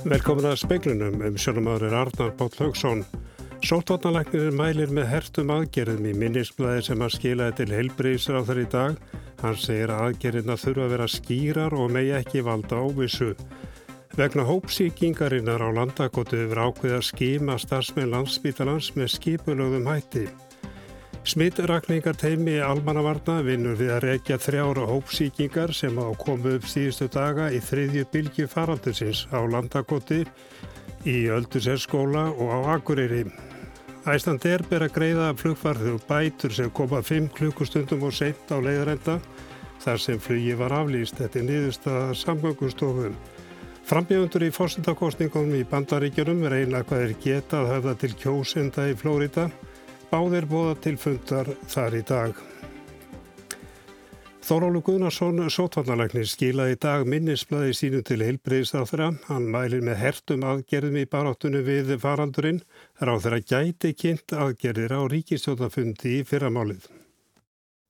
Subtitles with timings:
[0.00, 3.02] Velkomin að speiklunum um sjónumöður Arnar Bátt Haugsson.
[3.60, 8.64] Sótvarnalæknir mælir með hertum aðgerðum í minnisblæði sem að skilaði til heilbreyðsra á þar í
[8.72, 8.96] dag.
[9.42, 13.34] Hann segir að aðgerðina þurfa að vera skýrar og megi ekki valda óvissu.
[14.16, 20.30] Vegna hópsíkingarinnar á landakoti yfir ákveða skima starfsmenn landsbítalans með skipulögðum hætti.
[21.20, 27.50] Smittrakningar teimi almannavarna vinnur við að rekja þrjára hópsíkingar sem á komu upp síðustu daga
[27.52, 30.24] í þriðju bylgi faraldusins á landakoti,
[31.04, 33.26] í Öldurserskóla og á Akureyri.
[34.08, 38.56] Æsland er ber að greiða flugfarðu og bætur sem koma 5 klukkustundum og sent á
[38.56, 39.20] leiðarenda
[39.84, 41.20] þar sem flugi var aflýst.
[41.20, 43.16] Er niðurstaða samgangustofum.
[43.84, 49.50] Frambjöfundur í fórstundakostningum í bandaríkjunum reyna hvað er getað höfða til kjósenda í Flórida
[50.10, 52.38] Báðir bóða til fundar þar í dag.
[54.42, 59.12] Þórólu Guðnarsson, sótvallarleiknir, skilaði í dag minnisblæði sínu til heilbreyðsráþra.
[59.28, 62.58] Hann mælir með hertum aðgerðum í baráttunum við faraldurinn.
[62.98, 66.88] Ráþra gæti kynnt aðgerðir á ríkistjóðafundi í fyrramálið.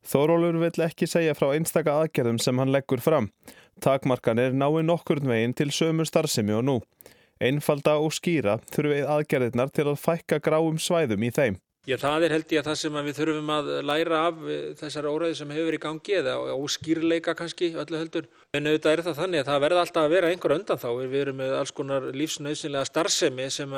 [0.05, 3.31] Þórólur vill ekki segja frá einstaka aðgerðum sem hann leggur fram.
[3.81, 6.77] Takmarkanir nái nokkurn veginn til sömu starfsemi og nú.
[7.41, 11.61] Einfalda og skýra þurfið aðgerðirnar til að fækka gráum svæðum í þeim.
[11.89, 15.09] Já, það er held ég að það sem við þurfum að læra af eh, þessari
[15.15, 18.29] óræði sem hefur verið í gangi eða óskýrleika kannski öllu heldur.
[18.53, 20.89] En auðvitað er það þannig að það verða alltaf að vera einhver undan þá.
[21.01, 23.77] Við erum með alls konar lífsnauðsynlega starfsemi sem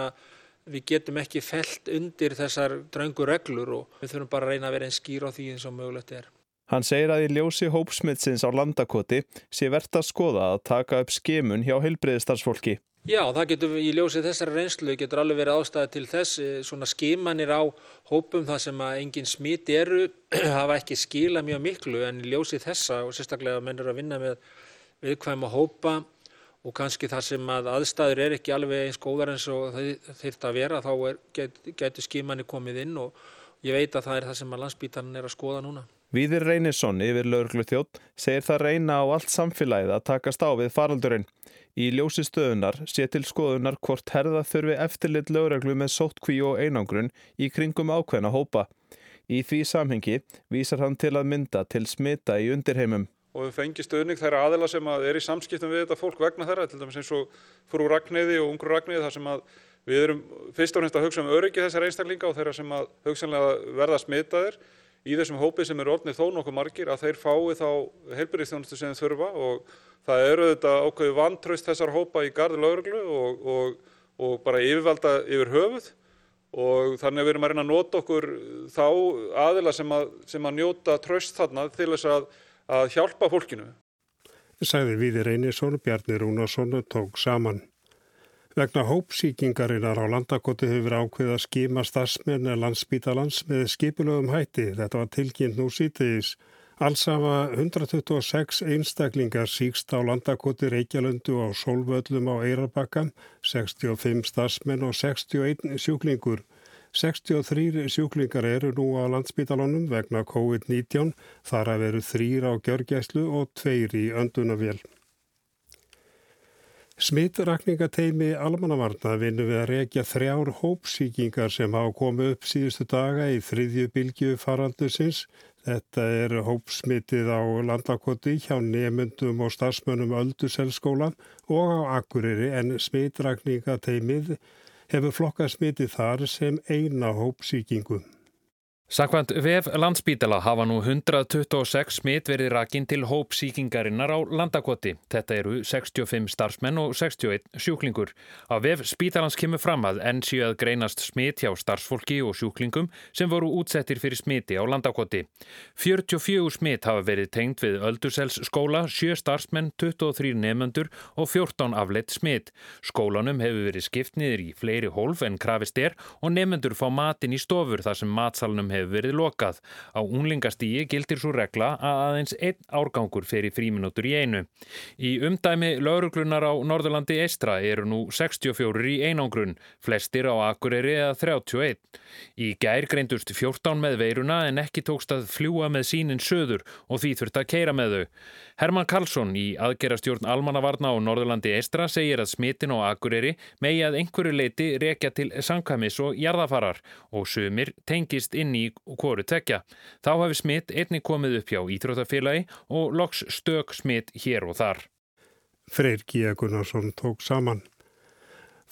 [0.75, 4.78] við getum ekki felt undir þessar draungu reglur og við þurfum bara að reyna að
[4.81, 6.27] vera einn skýr á því eins og mögulegt er.
[6.73, 9.19] Hann segir að í ljósi hópsmitsins á landakoti
[9.53, 12.78] sé verðt að skoða að taka upp skemun hjá heilbreyðistarsfólki.
[13.05, 16.87] Já, það getur í ljósið þessari reynslu getur alveg verið ástæði til þess eh, svona
[16.89, 17.61] skimanir á
[18.09, 20.05] hópum það sem að engin smit eru
[20.56, 24.39] hafa ekki skila mjög miklu en í ljósið þessa og sérstaklega mennur að vinna með
[25.05, 25.97] viðkvæma hópa
[26.62, 30.47] og kannski það sem að aðstæður er ekki alveg eins góðar eins og það þurft
[30.47, 33.19] að vera þá er, get, getur skimanir komið inn og
[33.66, 35.84] ég veit að það er það sem að landsbítarinn er að skoða núna.
[36.12, 40.69] Víðir Reynisson yfir lauruglu þjótt segir það reyna á allt samfélagið að takast á við
[40.75, 41.23] faraldurinn.
[41.73, 47.09] Í ljósi stöðunar sé til skoðunar hvort herða þurfi eftirlit lögreglu með sóttkví og einangrun
[47.41, 48.67] í kringum ákveðna hópa.
[49.25, 50.19] Í því samhengi
[50.53, 53.09] vísar hann til að mynda til smita í undirheimum.
[53.33, 56.44] Og við fengi stöðning þeirra aðela sem að er í samskiptum við þetta fólk vegna
[56.44, 57.33] þeirra, til dæmis eins og
[57.73, 59.43] frú Ragnæði og ungur Ragnæði þar sem að
[59.89, 62.91] við erum fyrst og fremst að hugsa um öryggi þessar einstaklinga og þeirra sem að
[63.09, 64.61] hugsanlega verða smitaðir
[65.02, 67.68] í þessum hópið sem eru orðnið þó nokkuð margir að þeir fái þá
[68.18, 69.72] heilbyrðistjónustu sem þeir þurfa og
[70.06, 73.74] það eru þetta ákveði vantraust þessar hópa í gardi lauruglu og, og,
[74.22, 75.90] og bara yfirvalda yfir höfuð
[76.52, 78.28] og þannig að við erum að reyna að nota okkur
[78.72, 78.86] þá
[79.46, 82.26] aðila sem að, sem að njóta traust þarna til þess að,
[82.78, 83.70] að hjálpa fólkinu.
[84.62, 87.64] Sæði Víðir Einarsson, Bjarni Rúnarsson tók saman.
[88.52, 94.66] Vegna hópsíkingarinnar á landakoti hefur ákveð að skima starfsmenn landsbítalans með skipulögum hætti.
[94.76, 96.34] Þetta var tilkynnt nú sítiðis.
[96.76, 103.08] Alls hafa 126 einstaklingar síkst á landakoti Reykjalöndu á Solvöllum á Eirabakka,
[103.40, 106.44] 65 starfsmenn og 61 sjúklingur.
[106.92, 113.54] 63 sjúklingar eru nú á landsbítalunum vegna COVID-19, þar að veru þrýr á gjörgæslu og
[113.56, 114.82] tveir í öndunavél.
[117.02, 123.40] Smittrakningateimi almannavarna vinnu við að rekja þrjár hópsíkingar sem hafa komið upp síðustu daga í
[123.42, 125.24] þriðju bylgju faraldusins
[125.62, 131.14] Þetta er hópsmitið á landakoti hjá nemyndum og starfsmönnum Öldurselskólan
[131.46, 134.32] og á Akureyri en smitrakningateimið
[134.90, 138.00] hefur flokkað smitið þar sem eina hópsíkingu.
[138.92, 144.98] Sakvæmt VF landsbítala hafa nú 126 smitt verið rakinn til hópsíkingarinnar á landakoti.
[145.08, 148.12] Þetta eru 65 starfsmenn og 61 sjúklingur.
[148.52, 152.91] Á VF spítalans kemur fram að enn séu að greinast smitt hjá starfsfólki og sjúklingum
[153.16, 155.22] sem voru útsettir fyrir smiti á landakoti.
[155.81, 162.12] 44 smitt hafa verið tengt við Öldursells skóla, 7 starfsmenn, 23 nefnendur og 14 afleitt
[162.12, 162.52] smitt.
[162.84, 167.32] Skólanum hefur verið skipt niður í fleiri hólf en krafist er og nefnendur fá matin
[167.32, 169.61] í stofur þar sem matsalunum hefur hefur verið lokað.
[169.96, 174.44] Á unglingastígi gildir svo regla að aðeins einn árgangur fer í fríminútur í einu.
[174.99, 181.17] Í umdæmi lauruglunar á Norðurlandi Eistra eru nú 64 í einangrun, flestir á Akureyri eða
[181.23, 181.81] 31.
[182.37, 187.02] Í gær greindust 14 með veiruna en ekki tókst að fljúa með sínin söður og
[187.02, 188.05] því þurft að keira með þau.
[188.62, 193.34] Herman Karlsson í aðgerastjórn Almannavarna á Norðurlandi Eistra segir að smitin á Akureyri
[193.64, 199.25] megi að einhverju leiti rekja til sangkvæmis og jarðafarar og sumir tengist inn í hvoru
[199.26, 199.62] tekja.
[200.05, 204.87] Þá hafi smit einni komið upp hjá Íþrótafélagi og loks stök smit hér og þar.
[205.73, 206.35] Freyr G.
[206.37, 207.62] Gunnarsson tók saman.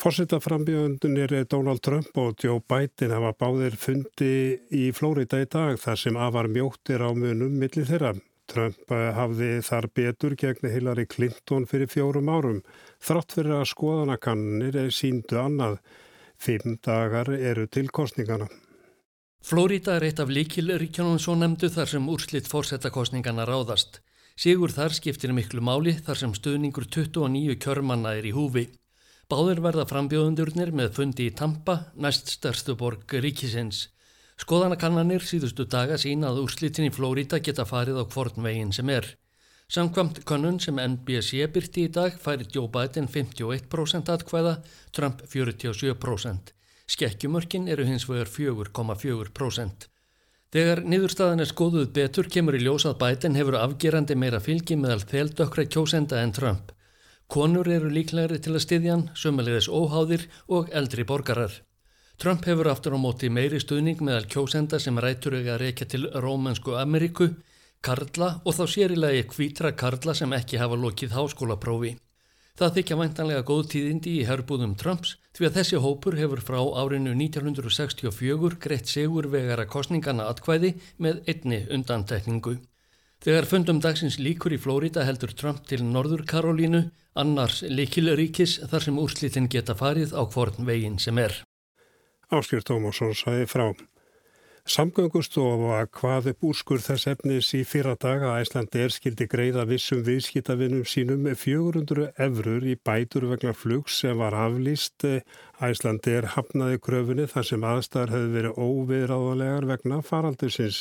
[0.01, 6.17] Fórsetaframbjöndunir Donald Trump og Joe Biden hafa báðir fundi í Flórida í dag þar sem
[6.17, 8.15] afar mjóttir á munum millir þeirra.
[8.49, 12.63] Trump eh, hafði þar betur gegn Hillary Clinton fyrir fjórum árum.
[13.05, 15.77] Þrátt fyrir að skoðanakannir síndu annað.
[16.41, 18.49] Fimm dagar eru til kostningana.
[19.41, 24.03] Flórida er eitt af líkilríkjónum svo nefndu þar sem úrslitt fórsetakostningana ráðast.
[24.37, 28.67] Sigur þar skiptir miklu máli þar sem stuðningur 29 kjörmanna er í húfi.
[29.33, 33.89] Báður verða frambjóðundurnir með fundi í Tampa, næst stærstu borg ríkisins.
[34.45, 39.09] Skoðanakannanir síðustu daga sína að úrslitin í Flórida geta farið á kvorn veginn sem er.
[39.73, 44.57] Samkvamt könnun sem NBC byrti í dag færi Joe Biden 51% atkvæða,
[44.93, 46.60] Trump 47%.
[46.91, 49.87] Skekkjumörkin eru hins vegar 4,4%.
[50.51, 55.05] Þegar niðurstaðan er skoðuð betur kemur í ljós að Biden hefur afgerandi meira fylgi meðal
[55.13, 56.73] þeldökra kjósenda en Trump.
[57.31, 61.53] Konur eru líklegri til að styðjan, sömulegis óháðir og eldri borgarar.
[62.19, 66.11] Trump hefur aftur á móti meiri stuðning meðal kjósenda sem rætur ega að reykja til
[66.11, 67.31] Rómansku Ameríku,
[67.81, 71.95] Karla og þá sérilegi kvítra Karla sem ekki hafa lokið háskólaprófi.
[72.61, 77.15] Það þykja væntanlega góð tíðindi í herbúðum Trumps því að þessi hópur hefur frá árinu
[77.17, 82.59] 1964 greitt segur vegara kostningana atkvæði með einni undantekningu.
[83.25, 86.83] Þegar fundum dagsins líkur í Flórida heldur Trump til Norður Karolínu,
[87.17, 91.41] annars likilríkis þar sem úrslitin geta farið á hvorn veginn sem er.
[92.29, 93.71] Áskjör Tómasson sæði frá.
[94.71, 100.05] Samgöngustofa hvað upp úrskur þess efnis í fyrra daga að Æslandi er skildi greiða vissum
[100.07, 105.03] viðskitavinnum sínum 400 efrur í bætur vegna flugs sem var aflýst.
[105.59, 110.79] Æslandi er hafnaði kröfunni þar sem aðstæðar hefur verið óviðráðanlegar vegna faraldusins.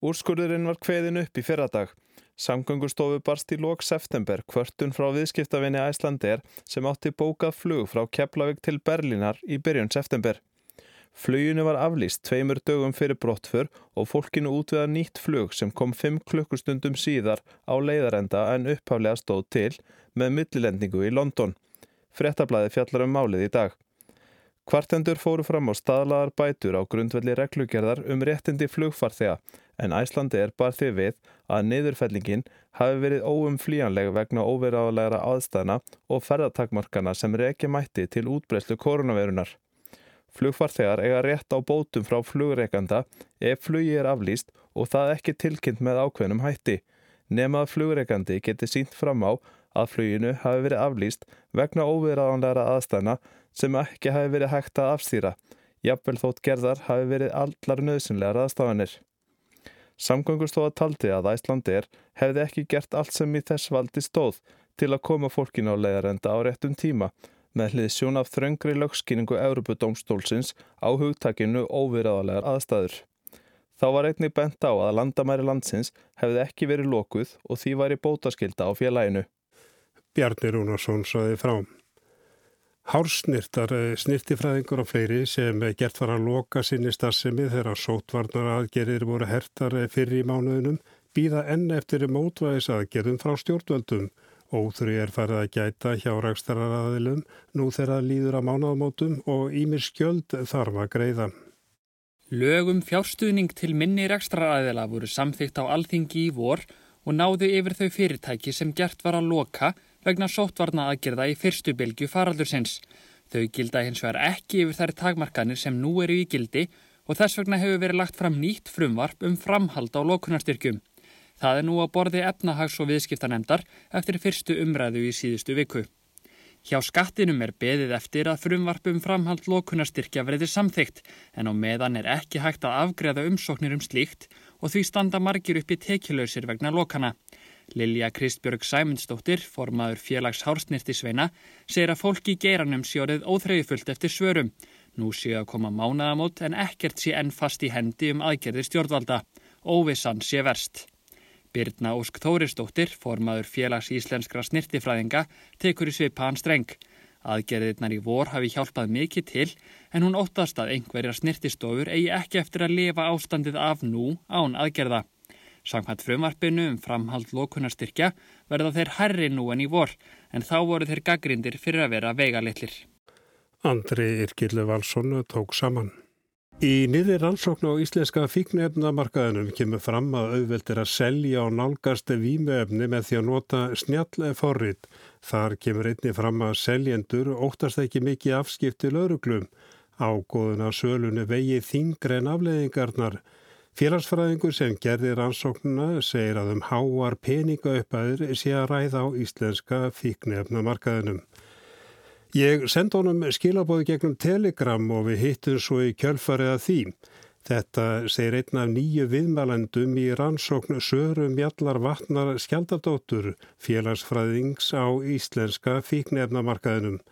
[0.00, 1.92] Úrskurðurinn var kveðin upp í fyrradag.
[2.40, 8.64] Samgöngustofu barst í lók september kvörtun frá viðskiptavinni Æslandir sem átti bókað flug frá Keflavík
[8.64, 10.40] til Berlínar í byrjun september.
[11.12, 16.22] Fluginu var aflýst tveimur dögum fyrir brottfur og fólkinu útviða nýtt flug sem kom 5
[16.30, 19.70] klukkustundum síðar á leiðarenda en upphaflega stóð til
[20.16, 21.54] með millilendingu í London.
[22.16, 23.76] Frettablaði fjallar um málið í dag.
[24.68, 29.38] Kvartendur fóru fram á staðlaðar bætur á grundvelli reglugerðar um réttindi flugfarþega
[29.82, 31.16] en Æslandi er bar því við
[31.50, 32.44] að niðurfellingin
[32.78, 39.50] hafi verið óumflíjanleg vegna óveraðalega aðstæðna og ferðartakmarkana sem reki mætti til útbreyslu koronavirunar.
[40.38, 43.02] Flugfarþegar eiga rétt á bótum frá flugreikanda
[43.40, 46.78] ef flugi er aflýst og það ekki tilkynnt með ákveðnum hætti,
[47.28, 49.36] nema að flugreikandi geti sínt fram á
[49.76, 51.26] að fluginu hafi verið aflýst
[51.56, 53.16] vegna óveraðanlega aðstæðna
[53.52, 55.32] sem ekki hafi verið hægt að afstýra,
[55.84, 58.96] jafnvel þótt gerðar hafi verið allar nöðsynlegar aðstafanir.
[60.00, 61.88] Samgöngustofa taldi að Æslandir
[62.18, 64.40] hefði ekki gert allt sem í þess valdi stóð
[64.80, 67.10] til að koma fólkinu á leiðarenda á réttum tíma
[67.58, 72.96] með hlið sjón af þröngri lögskýningu Europudómstólsins á hugtakinu óviraðalegar aðstæður.
[73.82, 75.90] Þá var einnig bent á að landamæri landsins
[76.22, 79.24] hefði ekki verið lokuð og því var í bótaskilda á félaginu.
[80.14, 81.66] Bjarni Rúnarsson saði frám.
[82.92, 89.04] Hársnirtar, eh, snirtifræðingur og fleiri sem gert var að loka sinni starfsemi þegar sótvarnar aðgerir
[89.06, 90.80] voru hertar eh, fyrir í mánuðunum
[91.14, 94.10] býða enn eftir mótvæðis aðgerðum frá stjórnvöldum.
[94.52, 97.22] Óþrý er farið að gæta hjá rækstaraðilum
[97.56, 101.28] nú þegar líður að mánaðamótum og ímir skjöld þarf að greiða.
[102.32, 106.60] Lögum fjárstuðning til minni rækstaraðila voru samþygt á alþingi í vor
[107.04, 109.72] og náðu yfir þau fyrirtæki sem gert var að loka
[110.04, 112.78] vegna sóttvarna aðgerða í fyrstu bylgu faraldursins.
[113.32, 116.68] Þau gilda hins vegar ekki yfir þær takmarkanir sem nú eru í gildi
[117.08, 120.82] og þess vegna hefur verið lagt fram nýtt frumvarp um framhald á lókunarstyrkjum.
[121.42, 125.82] Það er nú að borði efnahags- og viðskiptanemdar eftir fyrstu umræðu í síðustu viku.
[126.62, 131.00] Hjá skattinum er beðið eftir að frumvarpum framhald lókunarstyrkja verði samþygt
[131.34, 134.28] en á meðan er ekki hægt að afgreða umsóknir um slíkt
[134.60, 137.16] og því standa margir upp í tekilausir vegna lókana.
[137.74, 141.30] Lilja Kristbjörg Sæmundsdóttir, formaður félags Hársnirtisveina,
[141.66, 144.54] segir að fólki í geiranum sjóðið óþreyjufullt eftir svörum.
[144.94, 149.22] Nú séu að koma mánaðamót en ekkert sé enn fast í hendi um aðgerðir stjórnvalda.
[149.66, 150.91] Óvissan sé verst.
[151.52, 155.26] Birna Ósk Þórisdóttir, formaður félags íslenskra snirtifræðinga,
[155.60, 156.76] tekur í svipaðan streng.
[157.22, 159.48] Aðgerðirnar í vor hafi hjálpað mikið til
[159.94, 164.56] en hún óttast að einhverjar snirtistofur eigi ekki eftir að lifa ástandið af nú án
[164.58, 165.04] aðgerða.
[165.62, 168.10] Samkvæmt frumvarpinu um framhald lókunarstyrkja
[168.50, 169.92] verða þeir herri nú en í vor
[170.34, 172.74] en þá voru þeir gaggrindir fyrir að vera veigalitlir.
[173.62, 175.92] Andri Irkillu Valsson tók saman.
[176.62, 182.12] Í niður rannsókn á íslenska fíknefnamarkaðinum kemur fram að auðvelt er að selja og nálgast
[182.22, 184.86] vímuefni með því að nota snjall forrið.
[185.26, 189.48] Þar kemur einni fram að seljendur óttast ekki mikið afskipti lauruglum.
[189.98, 193.18] Ágóðuna sölunni vegi þingre en afleðingarnar.
[193.74, 201.24] Félagsfræðingur sem gerði rannsóknuna segir að um háar peningaupæður sé að ræða á íslenska fíknefnamarkaðinum.
[202.32, 206.76] Ég sendi honum skilabóði gegnum Telegram og við hittum svo í kjölfarið að því.
[207.44, 207.84] Þetta
[208.14, 217.02] segir einn af nýju viðmælendum í rannsókn Sörum Jallar Vatnar Skjaldardóttur, félagsfræðings á íslenska fíknefnamarkaðinum.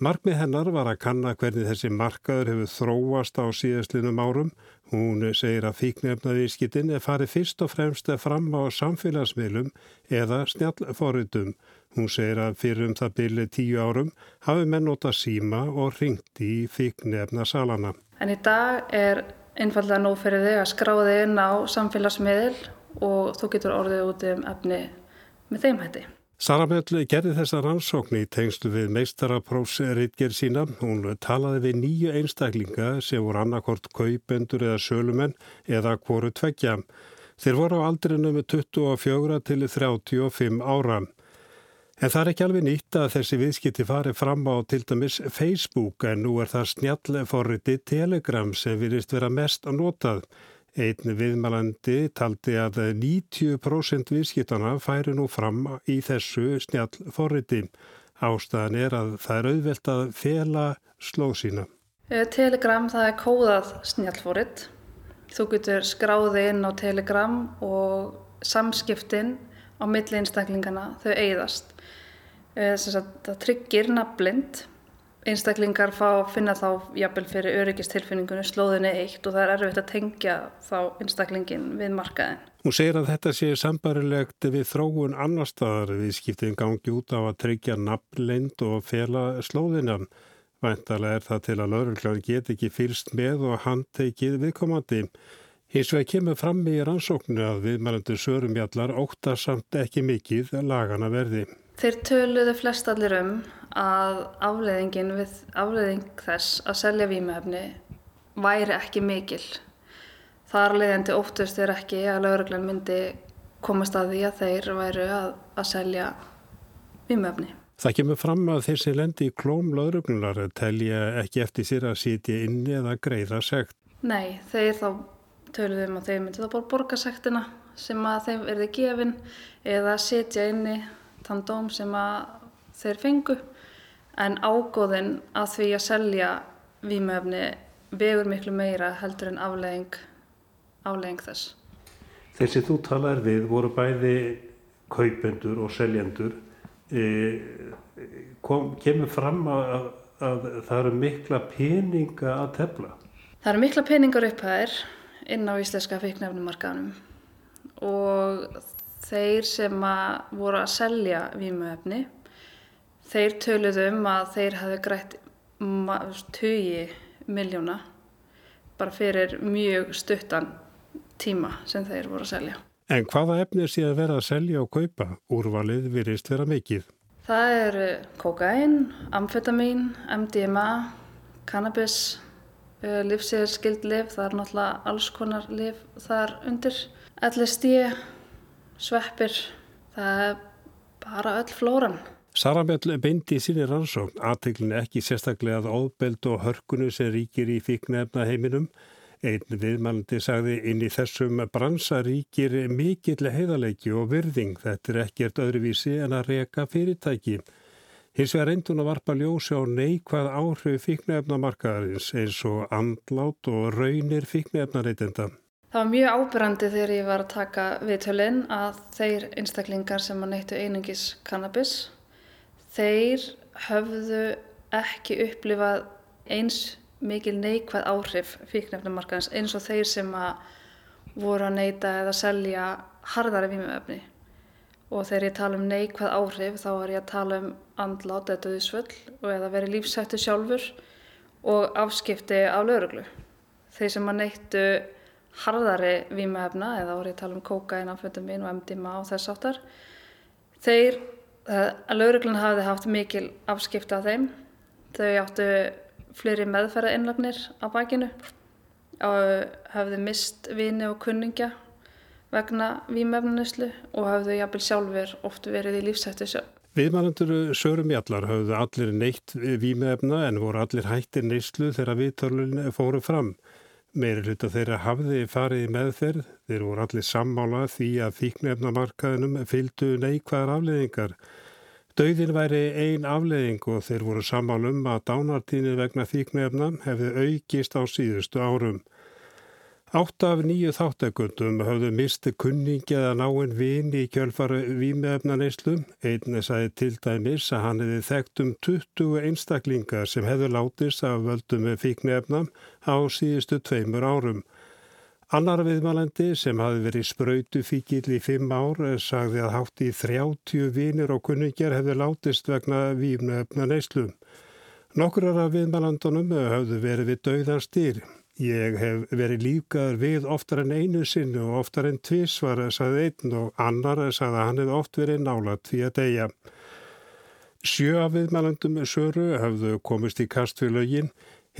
[0.00, 4.54] Markmið hennar var að kanna hvernig þessi markaður hefur þróast á síðastlinum árum.
[4.88, 9.68] Hún segir að fíknefnavískittin er farið fyrst og fremst fram á samfélagsmiðlum
[10.08, 11.52] eða snjallforritum
[11.96, 14.10] Hún segir að fyrir um það byrju tíu árum
[14.46, 17.92] hafi menn nota síma og ringt í fíknefna salana.
[18.20, 19.24] En í dag er
[19.60, 22.56] einfallega nóg fyrir þig að skráði inn á samfélagsmiðil
[23.04, 24.82] og þú getur orðið út um efni
[25.52, 26.04] með þeim hætti.
[26.42, 30.64] Sara Mjöll gerði þessa rannsókn í tengslu við meistaraprófsritger sína.
[30.80, 35.36] Hún talaði við nýju einstaklinga sem voru annarkort kaupendur eða sölumenn
[35.70, 36.80] eða hvoru tveggja.
[37.38, 40.98] Þeir voru á aldrinu með 24 til 35 ára.
[42.02, 46.02] En það er ekki alveg nýtt að þessi viðskipti fari fram á til dæmis Facebook
[46.10, 50.24] en nú er það snjallforriti Telegram sem virist vera mest að notað.
[50.74, 57.68] Einn viðmælandi taldi að 90% viðskiptana færi nú fram í þessu snjallforriti.
[58.18, 60.64] Ástæðan er að það er auðvelt að fela
[60.98, 61.66] slóð sína.
[62.10, 64.64] Eh, Telegram það er kóðað snjallforrit.
[65.30, 69.36] Þú getur skráði inn á Telegram og samskiptin
[69.78, 71.71] á milli einstaklingana þau eigðast.
[72.52, 74.66] Eh, það tryggir nafnblind
[75.28, 80.34] einstaklingar fá finna þá jafnvel fyrir öryggistilfinningunni slóðinni eitt og það er erfitt að tengja
[80.66, 82.40] þá einstaklingin við markaðin.
[82.62, 87.20] Hún segir að þetta sé sambarilegt við þróun annar staðar við skiptum gangi út á
[87.22, 90.08] að tryggja nafnblind og fela slóðinnan.
[90.62, 95.04] Væntalega er það til að lauruglan get ekki fyrst með og handteikið viðkomandi.
[95.72, 101.46] Hins vegar kemur fram í rannsóknu að viðmælandur sörumjallar óttar samt ekki mikið lagana verði.
[101.82, 103.30] Þeir töluðu flest allir um
[103.74, 107.62] að afleðingin við afleðing þess að selja výmöfni
[108.38, 109.40] væri ekki mikil.
[110.52, 113.00] Þar leðandi óttust þeir ekki að lauruglan myndi
[113.66, 115.26] komast að því að þeir væru að,
[115.58, 116.06] að selja
[117.10, 117.50] výmöfni.
[117.82, 122.00] Það kemur fram að þeir sem lendi í klóm lauruglunar telja ekki eftir sér að
[122.04, 123.74] sitja inni eða greiða segt.
[124.06, 124.88] Nei, þeir þá
[125.50, 129.16] töluðu um að þeir myndi þá borga sektina sem að þeim verði gefin
[129.66, 130.82] eða sitja inni
[131.26, 132.38] þann dóm sem að
[132.78, 133.36] þeir fengu
[134.22, 136.30] en ágóðin að því að selja
[136.82, 137.42] výmöfni
[137.96, 139.98] vegur miklu meira heldur en aflegging,
[140.88, 141.52] aflegging þess.
[142.38, 144.16] Þessi þú talar við voru bæði
[144.92, 146.34] kaupendur og seljendur.
[146.92, 147.04] E,
[148.44, 149.86] kom, kemur fram að,
[150.20, 152.92] að það eru mikla peninga að tefla?
[153.42, 154.76] Það eru mikla peningar upphæðir
[155.32, 156.92] inn á íslenska feiknefnumarkaðunum
[157.82, 158.46] og
[159.02, 162.04] þeir sem að voru að selja vímuefni
[163.12, 165.16] þeir töluðu um að þeir hafi grætt
[165.62, 166.94] 20
[167.30, 167.78] miljóna
[168.78, 170.48] bara fyrir mjög stuttan
[171.22, 172.56] tíma sem þeir voru að selja.
[172.90, 175.06] En hvaða efni sé að vera að selja og kaupa?
[175.32, 176.88] Úrvalið virist vera mikið.
[177.22, 177.86] Það eru
[178.18, 178.74] kokain,
[179.14, 180.66] amfetamin, MDMA,
[181.46, 182.18] cannabis,
[182.82, 186.80] livsíðarskild liv, það er náttúrulega alls konar liv þar undir,
[187.22, 187.70] LSD,
[188.82, 189.36] sveppir,
[189.96, 190.40] það er
[191.04, 192.00] bara öll flóran.
[192.32, 197.58] Sarabell beindi í sinni rannsókn aðteglin ekki sérstaklega að óbeld og hörkunu sem ríkir í
[197.60, 198.70] fíknefna heiminum.
[199.22, 204.56] Einn viðmælandi sagði inn í þessum bransa ríkir mikill heiðarleiki og virðing.
[204.58, 207.36] Þetta er ekkert öðruvísi en að reka fyrirtæki.
[208.16, 214.26] Hins vegar reyndun að varpa ljósi á neikvað áhrif fíknefnamarkaðarins eins og andlát og raunir
[214.28, 215.30] fíknefnareitenda.
[215.72, 220.28] Það var mjög ábyrrandi þegar ég var að taka viðtölinn að þeir einstaklingar sem að
[220.34, 221.72] neittu einungis kannabis,
[222.76, 223.24] þeir
[223.70, 224.20] höfðu
[224.76, 225.86] ekki upplifað
[226.36, 226.60] eins
[227.00, 230.44] mikil neikvæð áhrif fíknefnumarkaðins eins og þeir sem að
[231.24, 232.68] voru að neita eða selja
[233.16, 234.00] harðari vímuöfni.
[234.92, 238.44] Og þegar ég tala um neikvæð áhrif þá er ég að tala um andlát eða
[238.44, 240.72] döðisvöll og eða verið lífsættu sjálfur
[241.48, 243.08] og afskipti á lauruglu.
[243.72, 244.66] Þeir sem að neittu
[245.44, 249.60] harðari vímöfna eða voru ég að tala um kokain, amfetamin og MDMA og þess áttar
[250.62, 251.00] þeir,
[251.48, 254.28] eh, að lauruglun hafi haft mikil afskipta af þeim
[254.96, 255.48] þau áttu
[256.12, 258.10] fleiri meðferða innlagnir á bakinu
[259.02, 261.50] hafðu mist vini og kunningja
[262.32, 266.50] vegna výmefnanislu og hafðu jafnvel sjálfur oft verið í lífsættu sjálf.
[266.72, 273.02] Viðmannandur Sörum Jallar hafðu allir neitt výmefna en voru allir hættir neyslu þegar viðtörlun fóru
[273.04, 273.34] fram.
[273.92, 279.88] Meiri hluta þeirra hafði farið í meðferð, þeir voru allir sammála því að fíknefnamarkaðinum fylgdu
[280.00, 281.12] neikvæðar afleðingar.
[282.00, 287.84] Dauðin væri ein afleðing og þeir voru sammálum að dánartíni vegna fíknefna hefði aukist á
[287.84, 288.80] síðustu árum.
[289.92, 295.74] Átt af nýju þáttakundum hafðu misti kunningi eða náinn vini í kjölfaru výmefnaneyslu.
[296.08, 301.26] Einn sagði til dæmis að hann hefði þekkt um 20 einstaklingar sem hefðu látist af
[301.26, 302.40] völdum fíknefna
[302.88, 304.40] á síðustu tveimur árum.
[305.28, 310.72] Annar viðmælandi sem hafi verið spröytu fíkil í fimm ár sagði að hátt í 30
[310.72, 314.08] vinir og kunningjar hefðu látist vegna výmefnaneyslu.
[314.96, 318.02] Nokkur af viðmælandunum hafðu verið við dauðan stýr.
[318.40, 323.34] Ég hef verið líkaður við oftar en einu sinnu og oftar en tvísvar, sagði einn
[323.36, 326.28] og annar sagði að hann hefði oft verið nálat því að deyja.
[327.62, 331.10] Sjö af viðmælandum söru hafðu komist í kast við lögin,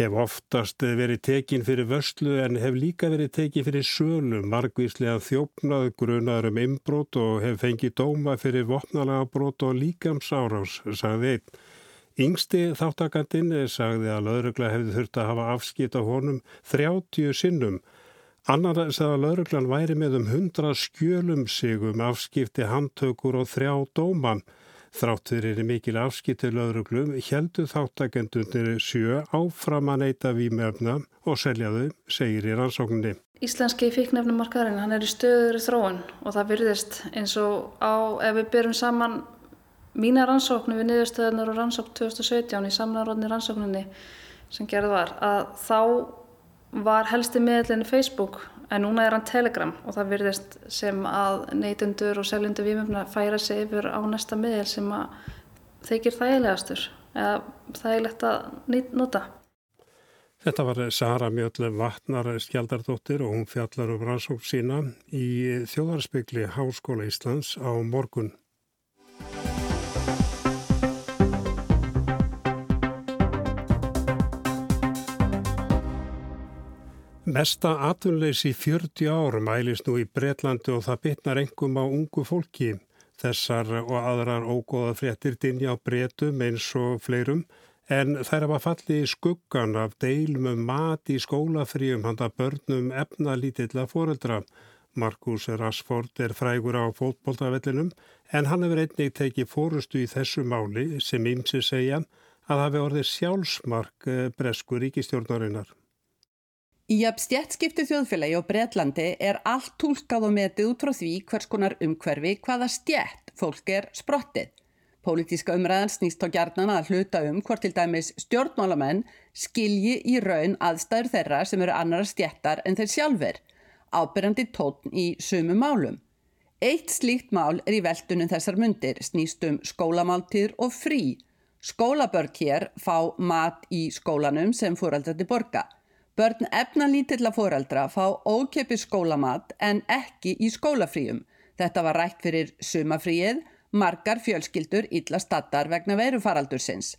[0.00, 5.90] hef oftast verið tekin fyrir vörslu en hef líka verið tekin fyrir sölu, margvíslega þjófnað,
[6.00, 11.62] grunaður um inbrót og hef fengið dóma fyrir vopnalega brót og líkamsárás, sagði einn.
[12.20, 17.78] Yngsti þáttakandinn sagði að laurugla hefði þurft að hafa afskipt á honum 30 sinnum.
[18.52, 23.72] Annar sagði að lauruglan væri með um 100 skjölum sig um afskipti handtökur og þrjá
[23.96, 24.42] dóman.
[24.92, 32.50] Þrátt fyrir mikil afskipti lauruglum heldu þáttakendunir sjö áfram að neyta výmefna og seljaðu, segir
[32.50, 33.14] í rannsókninni.
[33.42, 38.50] Íslenski fíknefnumarkaðurinn hann er í stöður þróun og það virðist eins og á ef við
[38.52, 39.22] byrjum saman
[39.98, 43.84] mína rannsóknu við niðurstöðunar og rannsókn 2017 í samnaróðni rannsókninni
[44.52, 45.80] sem gerð var að þá
[46.84, 48.40] var helsti miðlinni Facebook
[48.72, 53.38] en núna er hann Telegram og það virðist sem að neytundur og seljundur výmjöfna færa
[53.40, 55.30] sig yfir á næsta miðl sem að
[55.88, 57.36] þeikir þægilegastur eða
[57.76, 59.24] þægilegt að nota.
[60.42, 64.80] Þetta var Sara Mjölle Vatnar Skjaldardóttir og hún fjallar um rannsókn sína
[65.14, 68.32] í Þjóðarspegli Háskóla Íslands á morgun.
[77.32, 82.24] Mesta atvinnleysi í 40 ár mælist nú í Breitlandi og það bitnar engum á ungu
[82.28, 82.74] fólki.
[83.22, 87.46] Þessar og aðrar ógóða fréttir dinja á Breitum eins og fleirum
[87.88, 93.88] en þær hafa fallið í skuggan af deilum um mat í skólafríum handa börnum efnalítilla
[93.88, 94.42] foreldra.
[94.92, 97.94] Markus Rassford er frægur á fótboltavellinum
[98.28, 102.04] en hann hefur einnig tekið fórustu í þessu máli sem ymsi segja
[102.52, 105.72] að hafi orðið sjálfsmark eh, bresku ríkistjórnarinnar.
[106.92, 111.74] Í jafnstjættskiptu þjóðfélagi og Breitlandi er allt tólkað og metið út frá því hvers konar
[111.86, 114.50] umhverfi hvaða stjætt fólk er sprottið.
[115.06, 119.02] Pólitíska umræðan snýst á gjarnan að hluta um hvort til dæmis stjórnmálamenn
[119.44, 123.40] skilji í raun aðstæður þeirra sem eru annara stjættar en þeir sjálfur,
[123.96, 126.00] ábyrjandi tótn í sumu málum.
[126.60, 131.04] Eitt slíkt mál er í veldunum þessar myndir, snýst um skólamáltíður og frí.
[131.62, 135.70] Skólabörn hér fá mat í skólanum sem fóraldandi borga.
[136.16, 141.22] Börn efnalítilla fóreldra fá ókepi skólamat en ekki í skólafríum.
[141.56, 143.40] Þetta var rætt fyrir sumafríið,
[143.72, 146.98] margar fjölskyldur illa stattar vegna verufaraldursins.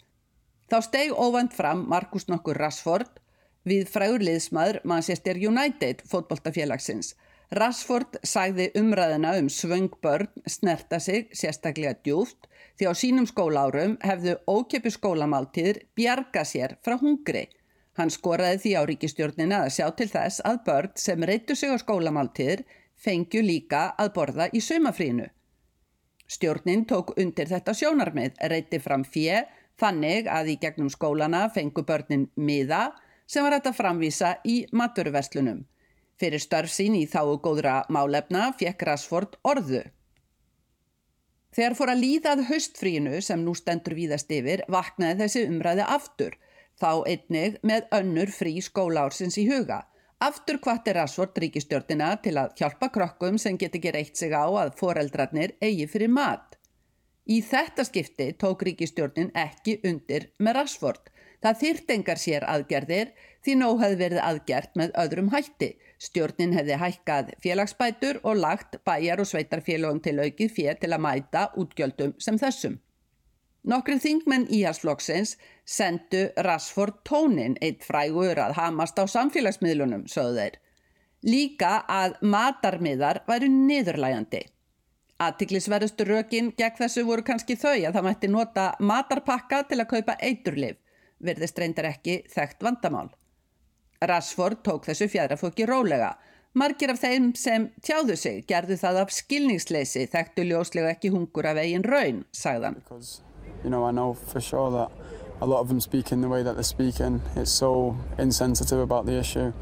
[0.65, 3.21] Þá steg óvænt fram Markus nokkur Rassford
[3.69, 7.13] við frægur liðsmaður Manchester United fótboltafélagsins.
[7.53, 12.49] Rassford sagði umræðina um svöng börn snerta sig sérstaklega djúft
[12.79, 17.51] því á sínum skólárum hefðu ókepi skólamáltíður bjarga sér frá hungri.
[17.93, 21.77] Hann skoraði því á ríkistjórnina að sjá til þess að börn sem reytu sig á
[21.77, 22.63] skólamáltíður
[22.97, 25.27] fengju líka að borða í sumafrínu.
[26.25, 29.43] Stjórnin tók undir þetta sjónarmið, reyti fram fjö,
[29.77, 32.93] þannig að í gegnum skólana fengu börnin miða
[33.27, 35.63] sem var þetta framvísa í maturverslunum.
[36.17, 39.83] Fyrir störf sín í þáu góðra málefna fekk Rasford orðu.
[41.53, 46.37] Þegar fór að líðað höstfrínu sem nú stendur víðast yfir vaknaði þessi umræði aftur
[46.81, 49.83] þá einnig með önnur frí skólaársins í huga.
[50.23, 54.47] Aftur hvart er Rassvort ríkistjórnina til að hjálpa krokkum sem get ekki reitt sig á
[54.47, 56.55] að foreldrarnir eigi fyrir mat.
[57.27, 61.09] Í þetta skipti tók ríkistjórnin ekki undir með Rassvort.
[61.43, 63.11] Það þyrtengar sér aðgerðir
[63.43, 65.73] því nóg hefði verið aðgert með öðrum hætti.
[66.03, 71.49] Stjórnin hefði hækkað félagsbætur og lagt bæjar og sveitarfélagum til aukið fér til að mæta
[71.59, 72.79] útgjöldum sem þessum.
[73.63, 80.57] Nokkur þingmenn íhalsflokksins sendu Rassford tónin eitt frægur að hamast á samfélagsmiðlunum, sögðu þeir.
[81.23, 84.43] Líka að matarmiðar væru niðurlægandi.
[85.23, 90.19] Aðtiklisverðustu rökin gegn þessu voru kannski þau að það mætti nota matarpakka til að kaupa
[90.19, 90.77] eiturlif,
[91.23, 93.09] verðist reyndar ekki þekkt vandamál.
[94.03, 96.17] Rassford tók þessu fjadrafóki rólega.
[96.59, 101.63] Margir af þeim sem tjáðu sig gerðu það af skilningsleysi þekktu ljóslega ekki hungur af
[101.63, 102.83] eigin raun, sagðan.
[103.63, 104.91] You know, I know for sure that
[105.41, 109.17] a lot of them speaking the way that they're speaking, it's so insensitive about the
[109.17, 109.53] issue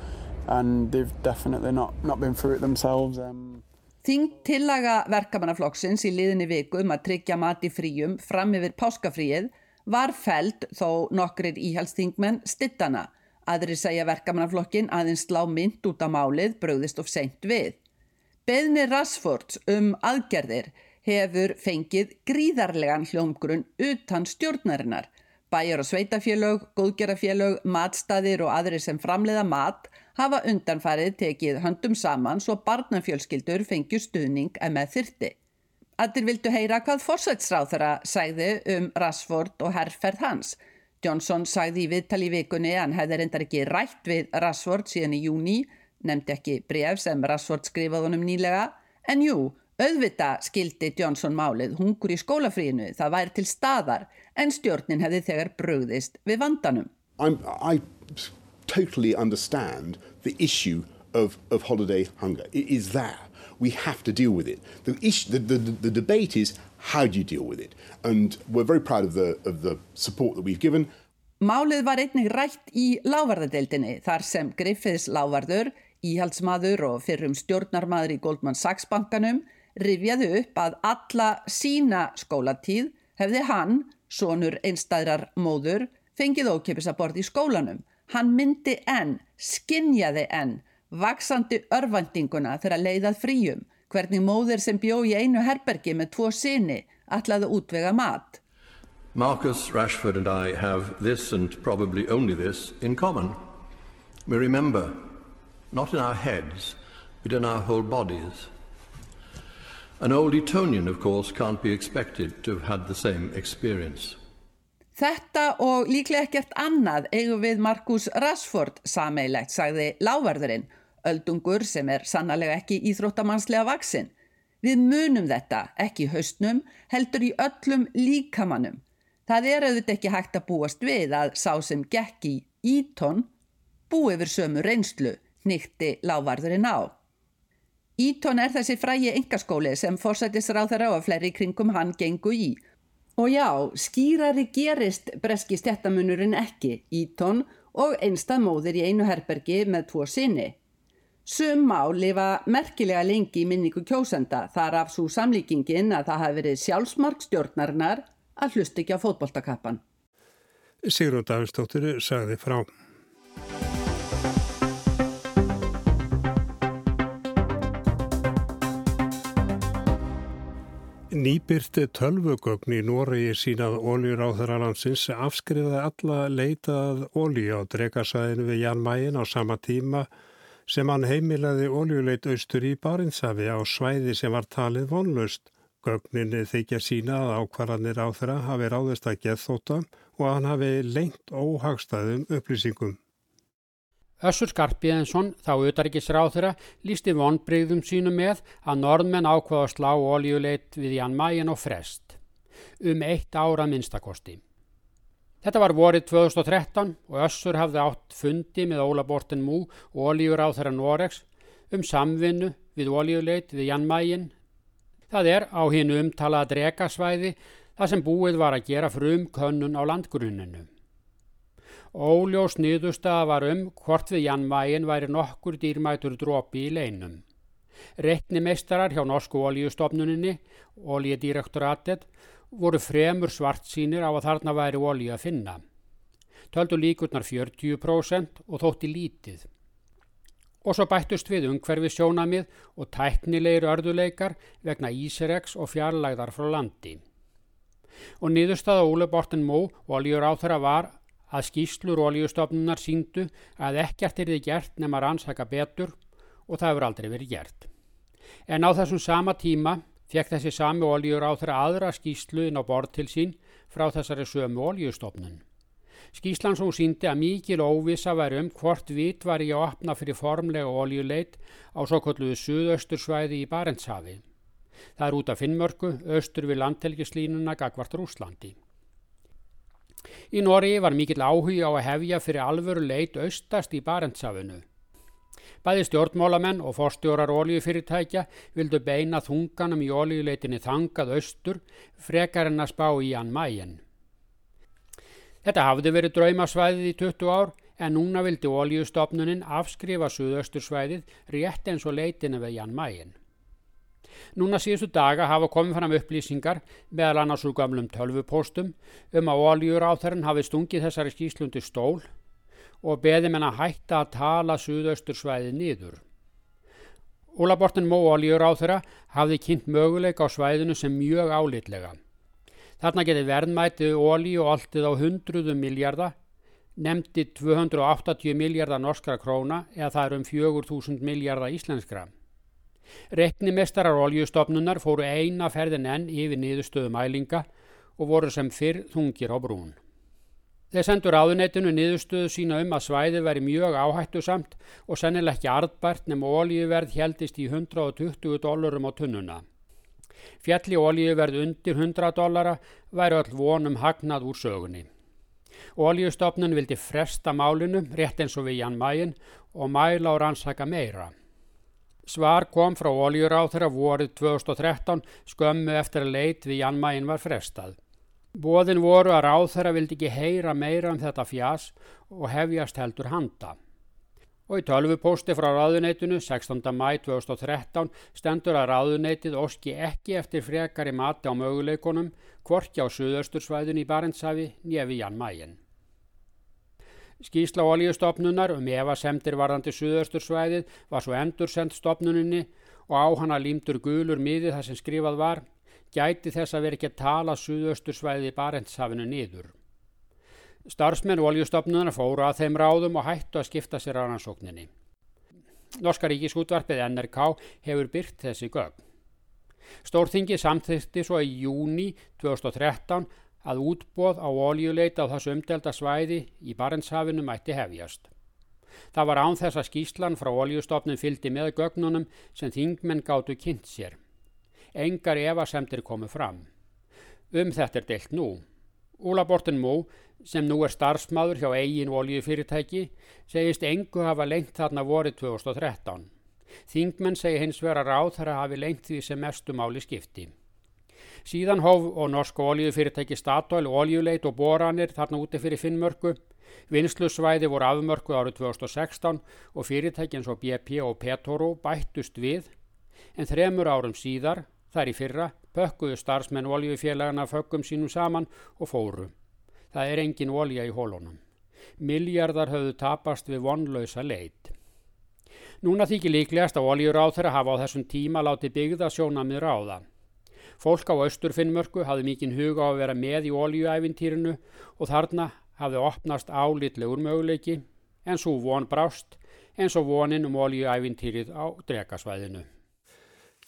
[0.47, 3.19] and they've definitely not, not been through it themselves.
[3.19, 3.63] Um.
[4.01, 9.51] Þing tillaga verkamannaflokksins í liðinni viku um að tryggja mati fríum fram yfir páskafríið
[9.85, 13.07] var feld þó nokkrir íhalsþingmenn stittana.
[13.49, 17.75] Aðri segja verkamannaflokkin aðeins slá mynd út á málið bröðist of seint við.
[18.49, 20.71] Beðni Rassfords um aðgerðir
[21.07, 25.09] hefur fengið gríðarlegan hljómgrunn utan stjórnarinnar.
[25.51, 32.39] Bæjar og sveitafélög, góðgerafélög, matstaðir og aðri sem framleiða mat hafa undanfarið tekið höndum saman
[32.39, 35.31] svo barnafjölskyldur fengju stuðning að með þyrti.
[36.01, 40.55] Allir vildu heyra hvað fórsætsráð þeirra sæði um Rassford og herrferð hans.
[41.03, 45.17] Johnson sæði í viðtali í vikunni að hann hefði reyndar ekki rætt við Rassford síðan
[45.17, 45.57] í júni,
[46.05, 48.69] nefndi ekki bref sem Rassford skrifaði honum nýlega,
[49.09, 49.37] en jú,
[49.81, 54.03] Auðvita skildi Johnson málið hungur í skólafríinu, það væri til staðar
[54.37, 56.89] en stjórnin hefði þegar bröðist við vandanum.
[57.17, 57.81] I'm, I
[58.67, 62.45] totally understand the issue of, of holiday hunger.
[62.51, 63.17] It is there.
[63.57, 64.59] We have to deal with it.
[64.83, 66.59] The, issue, the, the, the debate is
[66.93, 67.73] how do you deal with it?
[68.03, 70.87] And we're very proud of the, of the support that we've given.
[71.41, 75.71] Málið var einnig rætt í lávarðadeildinni þar sem Griffiths lávarður,
[76.05, 79.41] íhaldsmaður og fyrrum stjórnarmaður í Goldman Sachs bankanum
[79.79, 83.77] rifjaði upp að alla sína skólatíð hefði hann,
[84.09, 87.83] sonur einstæðrar móður, fengið ókipis að borði í skólanum.
[88.11, 90.57] Hann myndi enn, skinjaði enn,
[90.91, 96.81] vaksandi örvandinguna þegar leiðað fríum, hvernig móður sem bjó í einu herbergi með tvo sinni
[97.11, 98.39] ætlaði útvega mat.
[99.13, 103.35] Marcus Rashford and I have this and probably only this in common.
[104.27, 104.93] We remember,
[105.71, 106.75] not in our heads,
[107.23, 108.47] but in our whole bodies.
[110.01, 114.15] An old Etonian, of course, can't be expected to have had the same experience.
[114.97, 120.65] Þetta og líklega ekkert annað eigum við Markus Rashford sameilegt, sagði lávarðurinn,
[121.05, 124.09] öldungur sem er sannlega ekki íþróttamannslega vaksinn.
[124.65, 128.79] Við munum þetta, ekki haustnum, heldur í öllum líkamannum.
[129.29, 132.35] Það er auðvitað ekki hægt að búast við að sá sem gekk í
[132.65, 133.27] Ítón
[133.91, 135.13] búi yfir sömu reynslu,
[135.45, 136.89] nýtti lávarðurinn á.
[138.01, 142.53] Ítón er þessi frægi engaskóli sem fórsættisráð þeirra og fleiri kringum hann gengu í.
[143.21, 149.87] Og já, skýrari gerist breski stjættamunurinn ekki, Ítón og einstað móðir í einu herbergi með
[149.91, 150.47] tvo sinni.
[151.31, 156.37] Sum má lifa merkilega lengi í minningu kjósenda þar af svo samlíkingin að það hafi
[156.39, 158.05] verið sjálfsmarkstjórnarinnar
[158.41, 159.77] að hlust ekki á fótboltakappan.
[160.87, 162.63] Sigrun Davidsdóttir sagði frá.
[171.11, 178.45] Nýbyrt tölvugögn í Noregi sínað óljur á þeirra landsins afskrifaði alla leitað ólju á dregasæðinu
[178.47, 180.05] við Jan Mægin á sama tíma
[180.71, 185.51] sem hann heimilaði óljuleit austur í Barinsafi á svæði sem var talið vonlust.
[185.83, 189.81] Gögninni þykja sína að ákvarðanir á þeirra hafi ráðist að geðþóta
[190.15, 192.95] og að hann hafi lengt óhagstæðum upplýsingum.
[194.21, 196.51] Össur Skarpíðensson, þá auðarikisráð þeirra,
[196.85, 202.17] lísti vonbreyðum sínu með að norðmenn ákvaða að slá oljuleit við Jan Mayen og Frest,
[202.85, 204.37] um eitt ára minnstakosti.
[205.41, 210.59] Þetta var vorið 2013 og Össur hafði átt fundi með Óla Borten Mú og oljuráð
[210.59, 211.23] þeirra Noregs
[211.73, 214.27] um samvinnu við oljuleit við Jan Mayen.
[215.09, 217.33] Það er á hinn umtalaða dregasvæði
[217.73, 220.67] það sem búið var að gera frum könnun á landgrunninu.
[221.91, 227.17] Óljós niðurstaða var um hvort við Janmægin væri nokkur dýrmætur drópi í leinum.
[227.99, 230.37] Reyknimeistarar hjá Norsku oljustofnuninni,
[230.79, 232.05] oljedirektoratet,
[232.51, 235.57] voru fremur svart sínir á að þarna væri olji að finna.
[236.51, 239.43] Töldu líkurnar 40% og þótti lítið.
[240.63, 246.95] Og svo bættust við umhverfi sjónamið og tæknilegir örduleikar vegna Íseregs og fjarlægðar frá landi.
[248.23, 250.91] Og niðurstaða Óle Borten Mó oljur á þeirra var
[251.31, 255.93] að skýslur oljustofnunar síndu að ekkert er þið gert nema rannsaka betur
[256.47, 257.67] og það hefur aldrei verið gert.
[258.47, 259.77] En á þessum sama tíma
[260.11, 263.37] fekk þessi sami oljur á þeirra aðra skýslu inn á borð til sín
[263.71, 265.39] frá þessari sömu oljustofnun.
[266.11, 270.17] Skíslan svo síndi að mikil óvisa væri um hvort vit var í að opna fyrir
[270.17, 271.37] formlega oljuleit
[271.71, 274.17] á svo kolluðu suðaustursvæði í Barentshafi.
[274.97, 278.55] Það er út af Finnmörku, austur við landtelgislínuna gagvart Rúslandi.
[280.31, 284.61] Í Nóri var mikill áhuga á að hefja fyrir alvöru leit austast í Barentsafinu.
[285.61, 288.25] Bæði stjórnmálamenn og forstjórar oljufyrirtækja
[288.57, 291.61] vildu beina þunganum í oljuleitinni þangað austur
[292.01, 293.79] frekar en að spá í hann mægin.
[295.45, 301.85] Þetta hafði verið draumasvæðið í 20 ár en núna vildi oljustofnunin afskrifa suðaustursvæðið rétt eins
[301.89, 303.15] og leitinu við Jan Mægin.
[304.39, 308.73] Núna síðustu daga hafa komið fram upplýsingar meðal annars úr gamlum tölvupóstum
[309.13, 312.01] um að oljur á þeirrin hafi stungið þessari skýslundi stól
[312.81, 315.99] og beði menn að hætta að tala suðaustursvæði nýður.
[317.39, 318.79] Ólabortin Mó oljur á þeirra
[319.15, 321.93] hafði kynnt möguleika á svæðinu sem mjög álitlega.
[322.81, 326.17] Þarna geti verðmætið ólíu og alltið á hundruðum miljardar
[326.75, 332.07] nefndi 280 miljardar norskra króna eða það er um 4000 miljardar íslenskra.
[333.17, 337.45] Reknimestarar oljustofnunar fóru eina ferðin enn yfir niðurstöðu mælinga
[337.97, 339.71] og voru sem fyrr þungir á brún.
[340.71, 344.55] Þeir sendur áðuneytinu niðurstöðu sína um að svæði veri mjög áhættu samt
[344.87, 349.41] og sennileg ekki arðbært nema oljuverð heldist í 120 dólarum á tunnuna.
[350.39, 352.55] Fjalli oljuverð undir 100 dólara
[352.95, 354.85] væri öll vonum hagnað úr sögunni.
[355.75, 359.17] Oljustofnun vildi fresta málinu rétt eins og við Jan Mægin
[359.53, 361.11] og mæla og rannsaka meira.
[362.07, 367.75] Svar kom frá oljuráþra vorið 2013 skömmu eftir að leit við Jan Mægin var frestað.
[368.31, 371.71] Bóðin voru að ráþra vildi ekki heyra meira um þetta fjás
[372.09, 373.55] og hefjast heldur handa.
[374.51, 376.59] Og í tölvupósti frá ráðuneytinu 16.
[376.75, 382.11] mæ 2013 stendur að ráðuneytið oski ekki eftir frekari mati á möguleikonum
[382.43, 385.60] hvorki á suðaustursvæðun í Barentsafi njefi Jan Mægin.
[387.21, 392.47] Skísla oljustofnunar um evasemtir varðandi suðaustursvæðið var svo endursend stofnuninni
[392.89, 395.43] og á hana límtur gulur miði þar sem skrifað var
[395.93, 399.49] gæti þess að vera ekki að tala suðaustursvæðið í Barentshafinu niður.
[400.69, 404.67] Starfsmenn oljustofnunar fóru að þeim ráðum og hættu að skipta sér á rannsókninni.
[405.81, 407.27] Norska ríkisútvarpið NRK
[407.67, 408.87] hefur byrt þessi gögn.
[409.87, 413.05] Stórþingi samþýtti svo í júni 2013
[413.43, 418.09] að útbóð á oljuleita á þessu umdelda svæði í Barentshafinu mætti hefjast.
[418.95, 423.67] Það var án þess að skýslan frá oljustofnum fyldi með gögnunum sem þingmenn gáttu kynnt
[423.67, 423.97] sér.
[424.73, 426.45] Engar evasemtir komu fram.
[427.31, 428.29] Um þetta er deilt nú.
[428.99, 429.87] Úla Borten Mú,
[430.23, 432.89] sem nú er starfsmáður hjá eigin oljufyrirtæki,
[433.27, 436.05] segist engu hafa lengt þarna vorið 2013.
[436.71, 440.27] Þingmenn segi hins vera ráð þar að hafi lengt því sem mestumáli skipti.
[441.27, 446.15] Síðan hóf og norska oljufyrirtæki Statoil oljuleit og boranir þarna úti fyrir Finnmörku.
[446.71, 449.21] Vinslusvæði voru afmörku árið 2016
[449.55, 452.49] og fyrirtækinn svo BP og Petoro bættust við
[453.15, 458.27] en þremur árum síðar, þar í fyrra, pökkuðu starfsmenn oljufélagana fökkum sínum saman
[458.59, 459.09] og fóru.
[459.71, 461.19] Það er engin olja í hólunum.
[461.77, 464.51] Miljardar höfðu tapast við vonlausa leit.
[465.61, 469.81] Núna þykir líklegast að oljur á þeirra hafa á þessum tíma látið byggða sjónamið ráða.
[470.61, 474.35] Fólk á austurfinnmörku hafði mikinn huga á að vera með í oljuævintýrinu
[474.77, 477.61] og þarna hafði opnast álitlegur möguleiki
[478.05, 479.17] en svo von brást
[479.57, 482.43] eins og vonin um oljuævintýrið á drekasvæðinu.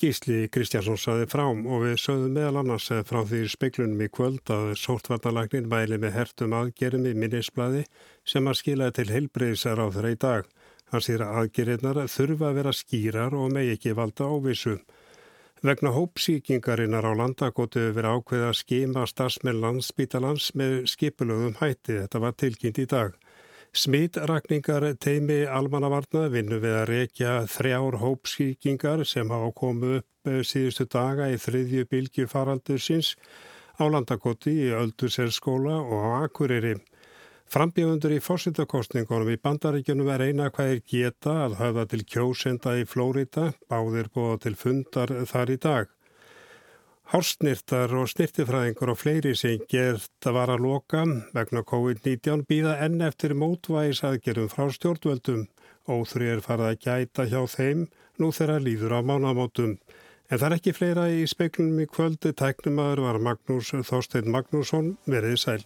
[0.01, 4.73] Gísli Kristjánsson saði frám og við sögðum meðal annars frá því speiklunum í kvöld að
[4.81, 7.83] sóttvarnalagnin mæli með hertum aðgerum í minnisbladi
[8.25, 10.49] sem að skilaði til heilbreyðsar á þeirra í dag.
[10.89, 14.79] Hann sýr að aðgerinnar þurfa að vera skýrar og megi ekki valda ávísu.
[15.63, 22.01] Vegna hópsíkingarinnar á landakótu verið ákveð að skima starfsmenn landsbítalans með skipulögum hætti.
[22.01, 23.13] Þetta var tilkynnt í dag.
[23.71, 31.29] Smitrakningar teimi almannavarna vinnu við að rekja þrjár hópsíkingar sem hafa komið upp síðustu daga
[31.31, 33.15] í þriðju bylgju faraldur síns
[33.79, 36.75] á landakóti í Öldurselskóla og á Akureyri.
[37.51, 42.85] Frambjöfundur í fórsettakostningunum í bandaríkjunum er eina hvað er geta að hafa til kjósenda í
[42.89, 45.91] Flórida, báðir búa til fundar þar í dag.
[47.13, 51.03] Hársnirtar og snirtifræðingur og fleiri sem gert að vara loka
[51.35, 55.43] vegna COVID-19 býða enn eftir mótvægisaðgerum frá stjórnvöldum.
[55.83, 57.85] Óþri er farið að gæta hjá þeim
[58.17, 59.77] nú þeirra líður á mánamótum.
[60.31, 62.31] En það er ekki fleira í speiklunum í kvöldi.
[62.33, 65.61] Tæknumadur var Magnús Þorstein Magnússon verið sæl.